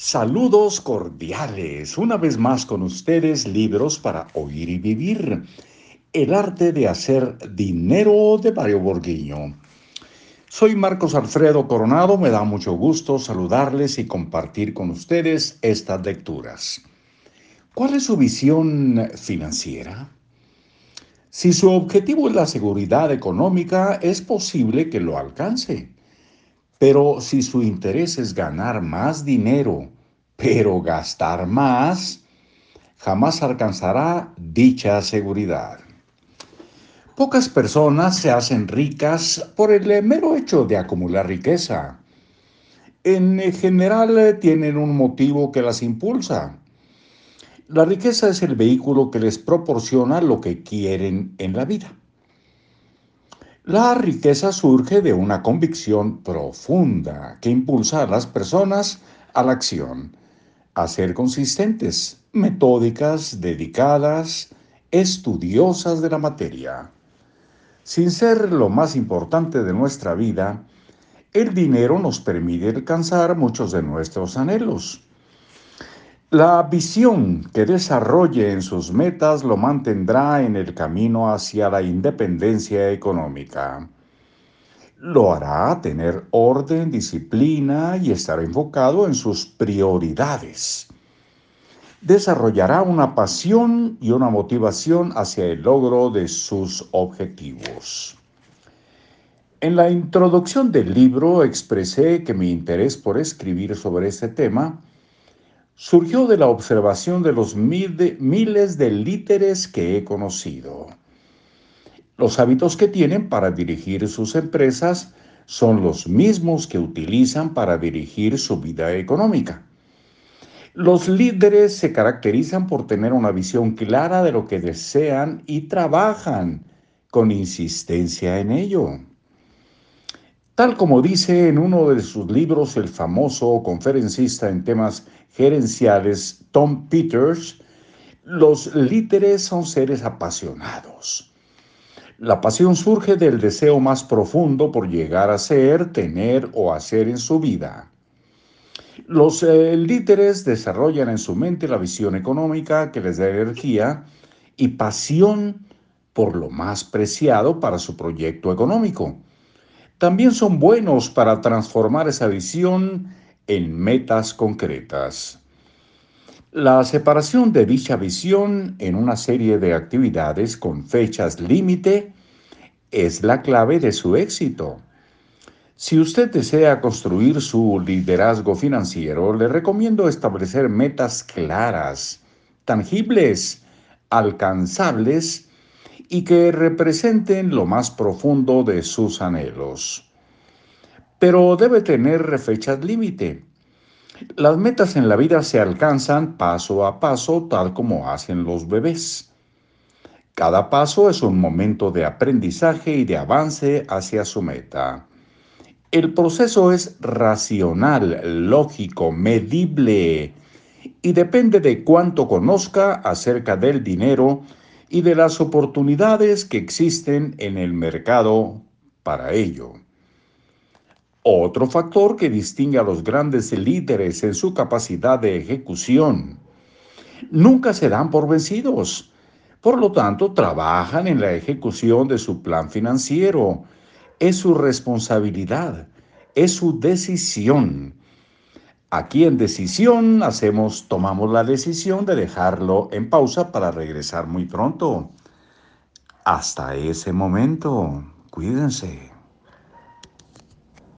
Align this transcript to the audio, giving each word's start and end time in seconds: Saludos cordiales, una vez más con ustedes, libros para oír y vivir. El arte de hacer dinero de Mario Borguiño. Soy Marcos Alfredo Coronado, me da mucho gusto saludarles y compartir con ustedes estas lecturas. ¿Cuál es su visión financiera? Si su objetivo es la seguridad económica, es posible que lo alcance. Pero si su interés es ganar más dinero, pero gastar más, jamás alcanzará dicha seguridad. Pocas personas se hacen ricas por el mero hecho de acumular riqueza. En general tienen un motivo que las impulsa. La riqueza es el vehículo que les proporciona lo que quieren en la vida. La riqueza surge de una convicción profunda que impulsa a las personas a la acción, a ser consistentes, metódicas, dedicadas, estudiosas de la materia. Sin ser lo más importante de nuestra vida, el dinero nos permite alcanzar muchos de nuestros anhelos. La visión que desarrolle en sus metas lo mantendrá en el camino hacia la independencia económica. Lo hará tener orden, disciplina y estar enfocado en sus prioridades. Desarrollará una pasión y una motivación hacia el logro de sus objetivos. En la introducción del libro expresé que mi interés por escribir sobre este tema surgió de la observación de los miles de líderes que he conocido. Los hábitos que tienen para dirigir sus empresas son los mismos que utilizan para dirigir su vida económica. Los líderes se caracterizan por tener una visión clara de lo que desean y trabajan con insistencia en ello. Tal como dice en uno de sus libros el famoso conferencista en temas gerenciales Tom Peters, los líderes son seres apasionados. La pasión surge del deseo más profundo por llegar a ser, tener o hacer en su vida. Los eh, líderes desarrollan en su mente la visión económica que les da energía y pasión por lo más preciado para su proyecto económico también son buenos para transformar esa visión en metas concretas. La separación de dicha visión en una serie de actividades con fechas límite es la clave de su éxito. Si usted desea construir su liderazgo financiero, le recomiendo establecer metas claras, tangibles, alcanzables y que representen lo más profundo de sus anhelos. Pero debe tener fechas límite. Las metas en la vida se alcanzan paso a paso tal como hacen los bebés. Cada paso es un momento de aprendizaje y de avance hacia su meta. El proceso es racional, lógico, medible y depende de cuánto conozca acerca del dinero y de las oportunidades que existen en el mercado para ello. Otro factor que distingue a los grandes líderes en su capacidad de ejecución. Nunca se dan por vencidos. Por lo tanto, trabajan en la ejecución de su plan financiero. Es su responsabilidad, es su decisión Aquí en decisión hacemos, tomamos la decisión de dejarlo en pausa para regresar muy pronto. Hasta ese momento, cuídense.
Saludos 0.00 0.80
cordiales, 0.80 1.98
una 1.98 2.16
vez 2.16 2.38
más 2.38 2.64
con 2.64 2.82
ustedes, 2.82 3.48
libros 3.48 3.98
para 3.98 4.28
oír 4.34 4.68
y 4.68 4.78
vivir. 4.78 5.42
El 6.12 6.34
arte 6.34 6.72
de 6.72 6.86
hacer 6.86 7.36
dinero 7.56 8.38
de 8.40 8.52
Mario 8.52 8.78
Borguiño. 8.78 9.58
Soy 10.48 10.76
Marcos 10.76 11.16
Alfredo 11.16 11.66
Coronado, 11.66 12.16
me 12.16 12.30
da 12.30 12.44
mucho 12.44 12.74
gusto 12.74 13.18
saludarles 13.18 13.98
y 13.98 14.06
compartir 14.06 14.72
con 14.72 14.90
ustedes 14.90 15.58
estas 15.62 16.06
lecturas. 16.06 16.80
¿Cuál 17.74 17.94
es 17.94 18.04
su 18.04 18.16
visión 18.16 19.10
financiera? 19.16 20.12
Si 21.30 21.52
su 21.52 21.72
objetivo 21.72 22.28
es 22.28 22.36
la 22.36 22.46
seguridad 22.46 23.10
económica, 23.10 23.98
es 24.00 24.22
posible 24.22 24.90
que 24.90 25.00
lo 25.00 25.18
alcance. 25.18 25.90
Pero 26.78 27.20
si 27.20 27.42
su 27.42 27.62
interés 27.62 28.18
es 28.18 28.34
ganar 28.34 28.82
más 28.82 29.24
dinero, 29.24 29.90
pero 30.36 30.80
gastar 30.80 31.46
más, 31.46 32.22
jamás 32.98 33.42
alcanzará 33.42 34.32
dicha 34.36 35.02
seguridad. 35.02 35.80
Pocas 37.16 37.48
personas 37.48 38.16
se 38.16 38.30
hacen 38.30 38.68
ricas 38.68 39.44
por 39.56 39.72
el 39.72 40.04
mero 40.04 40.36
hecho 40.36 40.64
de 40.64 40.76
acumular 40.76 41.26
riqueza. 41.26 41.98
En 43.02 43.40
general 43.52 44.38
tienen 44.40 44.76
un 44.76 44.96
motivo 44.96 45.50
que 45.50 45.62
las 45.62 45.82
impulsa. 45.82 46.56
La 47.66 47.84
riqueza 47.84 48.28
es 48.28 48.40
el 48.42 48.54
vehículo 48.54 49.10
que 49.10 49.18
les 49.18 49.36
proporciona 49.36 50.20
lo 50.20 50.40
que 50.40 50.62
quieren 50.62 51.34
en 51.38 51.54
la 51.54 51.64
vida. 51.64 51.92
La 53.68 53.92
riqueza 53.92 54.50
surge 54.50 55.02
de 55.02 55.12
una 55.12 55.42
convicción 55.42 56.22
profunda 56.22 57.36
que 57.42 57.50
impulsa 57.50 58.02
a 58.02 58.06
las 58.06 58.26
personas 58.26 59.00
a 59.34 59.42
la 59.42 59.52
acción, 59.52 60.16
a 60.72 60.88
ser 60.88 61.12
consistentes, 61.12 62.18
metódicas, 62.32 63.42
dedicadas, 63.42 64.48
estudiosas 64.90 66.00
de 66.00 66.08
la 66.08 66.16
materia. 66.16 66.90
Sin 67.82 68.10
ser 68.10 68.50
lo 68.50 68.70
más 68.70 68.96
importante 68.96 69.62
de 69.62 69.74
nuestra 69.74 70.14
vida, 70.14 70.64
el 71.34 71.52
dinero 71.52 71.98
nos 71.98 72.20
permite 72.20 72.70
alcanzar 72.70 73.36
muchos 73.36 73.72
de 73.72 73.82
nuestros 73.82 74.38
anhelos. 74.38 75.02
La 76.30 76.62
visión 76.62 77.42
que 77.54 77.64
desarrolle 77.64 78.52
en 78.52 78.60
sus 78.60 78.92
metas 78.92 79.44
lo 79.44 79.56
mantendrá 79.56 80.42
en 80.42 80.56
el 80.56 80.74
camino 80.74 81.32
hacia 81.32 81.70
la 81.70 81.80
independencia 81.80 82.92
económica. 82.92 83.88
Lo 84.98 85.32
hará 85.32 85.80
tener 85.80 86.26
orden, 86.30 86.90
disciplina 86.90 87.96
y 87.96 88.10
estar 88.10 88.40
enfocado 88.40 89.06
en 89.06 89.14
sus 89.14 89.46
prioridades. 89.46 90.88
Desarrollará 92.02 92.82
una 92.82 93.14
pasión 93.14 93.96
y 93.98 94.10
una 94.10 94.28
motivación 94.28 95.12
hacia 95.16 95.46
el 95.46 95.62
logro 95.62 96.10
de 96.10 96.28
sus 96.28 96.90
objetivos. 96.90 98.18
En 99.62 99.76
la 99.76 99.88
introducción 99.88 100.72
del 100.72 100.92
libro 100.92 101.42
expresé 101.42 102.22
que 102.22 102.34
mi 102.34 102.50
interés 102.50 102.98
por 102.98 103.16
escribir 103.16 103.74
sobre 103.74 104.08
este 104.08 104.28
tema 104.28 104.78
surgió 105.80 106.26
de 106.26 106.36
la 106.36 106.48
observación 106.48 107.22
de 107.22 107.32
los 107.32 107.54
miles 107.54 108.78
de 108.78 108.90
líderes 108.90 109.68
que 109.68 109.96
he 109.96 110.02
conocido. 110.02 110.88
Los 112.16 112.40
hábitos 112.40 112.76
que 112.76 112.88
tienen 112.88 113.28
para 113.28 113.52
dirigir 113.52 114.08
sus 114.08 114.34
empresas 114.34 115.14
son 115.46 115.80
los 115.80 116.08
mismos 116.08 116.66
que 116.66 116.80
utilizan 116.80 117.54
para 117.54 117.78
dirigir 117.78 118.40
su 118.40 118.60
vida 118.60 118.92
económica. 118.96 119.62
Los 120.74 121.08
líderes 121.08 121.76
se 121.76 121.92
caracterizan 121.92 122.66
por 122.66 122.88
tener 122.88 123.12
una 123.12 123.30
visión 123.30 123.76
clara 123.76 124.24
de 124.24 124.32
lo 124.32 124.48
que 124.48 124.58
desean 124.58 125.44
y 125.46 125.68
trabajan 125.68 126.64
con 127.12 127.30
insistencia 127.30 128.40
en 128.40 128.50
ello. 128.50 128.98
Tal 130.58 130.76
como 130.76 131.00
dice 131.00 131.46
en 131.46 131.56
uno 131.56 131.88
de 131.88 132.02
sus 132.02 132.28
libros 132.28 132.76
el 132.76 132.88
famoso 132.88 133.62
conferencista 133.64 134.48
en 134.48 134.64
temas 134.64 135.06
gerenciales 135.30 136.44
Tom 136.50 136.88
Peters, 136.88 137.62
los 138.24 138.74
líderes 138.74 139.44
son 139.44 139.64
seres 139.64 140.02
apasionados. 140.02 141.32
La 142.18 142.40
pasión 142.40 142.74
surge 142.74 143.14
del 143.14 143.38
deseo 143.38 143.78
más 143.78 144.02
profundo 144.02 144.72
por 144.72 144.88
llegar 144.88 145.30
a 145.30 145.38
ser, 145.38 145.92
tener 145.92 146.50
o 146.52 146.72
hacer 146.72 147.08
en 147.08 147.18
su 147.18 147.38
vida. 147.38 147.88
Los 149.06 149.44
eh, 149.44 149.76
líderes 149.76 150.44
desarrollan 150.44 151.08
en 151.08 151.18
su 151.18 151.36
mente 151.36 151.68
la 151.68 151.78
visión 151.78 152.16
económica 152.16 152.90
que 152.90 153.00
les 153.00 153.18
da 153.18 153.28
energía 153.28 154.06
y 154.56 154.66
pasión 154.66 155.68
por 156.12 156.34
lo 156.34 156.50
más 156.50 156.82
preciado 156.82 157.60
para 157.60 157.78
su 157.78 157.96
proyecto 157.96 158.52
económico 158.52 159.18
también 159.98 160.32
son 160.32 160.60
buenos 160.60 161.10
para 161.10 161.40
transformar 161.40 162.08
esa 162.08 162.28
visión 162.28 163.12
en 163.48 163.76
metas 163.76 164.32
concretas. 164.32 165.40
La 166.52 166.82
separación 166.84 167.52
de 167.52 167.66
dicha 167.66 167.96
visión 167.96 168.76
en 168.78 168.94
una 168.94 169.16
serie 169.16 169.58
de 169.58 169.74
actividades 169.74 170.56
con 170.56 170.84
fechas 170.86 171.40
límite 171.40 172.12
es 172.90 173.22
la 173.22 173.42
clave 173.42 173.80
de 173.80 173.92
su 173.92 174.16
éxito. 174.16 174.80
Si 175.76 175.98
usted 175.98 176.30
desea 176.30 176.80
construir 176.80 177.40
su 177.40 177.80
liderazgo 177.84 178.54
financiero, 178.54 179.34
le 179.34 179.46
recomiendo 179.46 180.08
establecer 180.08 180.68
metas 180.68 181.22
claras, 181.22 182.20
tangibles, 182.64 183.62
alcanzables 184.10 185.47
y 186.08 186.22
que 186.22 186.52
representen 186.52 187.54
lo 187.54 187.66
más 187.66 187.90
profundo 187.90 188.64
de 188.64 188.82
sus 188.82 189.20
anhelos. 189.20 190.10
Pero 191.18 191.56
debe 191.56 191.80
tener 191.80 192.38
fechas 192.38 192.84
límite. 192.84 193.44
Las 194.36 194.56
metas 194.56 194.96
en 194.96 195.08
la 195.08 195.16
vida 195.16 195.42
se 195.42 195.60
alcanzan 195.60 196.36
paso 196.36 196.86
a 196.86 196.98
paso 196.98 197.46
tal 197.50 197.74
como 197.74 198.10
hacen 198.10 198.44
los 198.44 198.68
bebés. 198.68 199.30
Cada 200.34 200.70
paso 200.70 201.10
es 201.10 201.22
un 201.22 201.40
momento 201.40 201.90
de 201.90 202.04
aprendizaje 202.04 202.96
y 202.96 203.04
de 203.04 203.16
avance 203.16 203.84
hacia 203.88 204.24
su 204.24 204.40
meta. 204.40 205.06
El 205.90 206.14
proceso 206.14 206.70
es 206.70 206.96
racional, 207.00 208.20
lógico, 208.48 209.10
medible 209.10 210.34
y 211.02 211.12
depende 211.12 211.60
de 211.60 211.82
cuánto 211.82 212.28
conozca 212.28 212.94
acerca 212.94 213.56
del 213.56 213.82
dinero 213.82 214.42
y 214.88 215.02
de 215.02 215.14
las 215.14 215.40
oportunidades 215.40 216.44
que 216.44 216.58
existen 216.58 217.34
en 217.38 217.58
el 217.58 217.72
mercado 217.72 218.62
para 219.02 219.32
ello. 219.32 219.74
Otro 221.22 221.66
factor 221.66 222.16
que 222.16 222.30
distingue 222.30 222.78
a 222.78 222.82
los 222.82 223.04
grandes 223.04 223.52
líderes 223.52 224.22
en 224.22 224.34
su 224.34 224.54
capacidad 224.54 225.18
de 225.18 225.36
ejecución. 225.36 226.38
Nunca 227.30 227.74
se 227.74 227.88
dan 227.88 228.10
por 228.10 228.28
vencidos. 228.28 229.12
Por 229.60 229.78
lo 229.78 229.92
tanto, 229.92 230.32
trabajan 230.32 231.06
en 231.06 231.20
la 231.20 231.32
ejecución 231.32 232.08
de 232.08 232.16
su 232.16 232.42
plan 232.42 232.70
financiero. 232.70 233.64
Es 234.18 234.36
su 234.36 234.54
responsabilidad, 234.54 235.88
es 236.34 236.52
su 236.52 236.78
decisión 236.78 237.94
Aquí 238.90 239.24
en 239.24 239.36
decisión 239.36 240.22
hacemos, 240.22 240.88
tomamos 240.88 241.30
la 241.30 241.44
decisión 241.44 242.06
de 242.06 242.16
dejarlo 242.16 242.88
en 242.90 243.10
pausa 243.10 243.52
para 243.52 243.70
regresar 243.70 244.26
muy 244.26 244.46
pronto. 244.46 245.10
Hasta 246.24 246.74
ese 246.74 247.12
momento, 247.12 248.02
cuídense. 248.30 249.07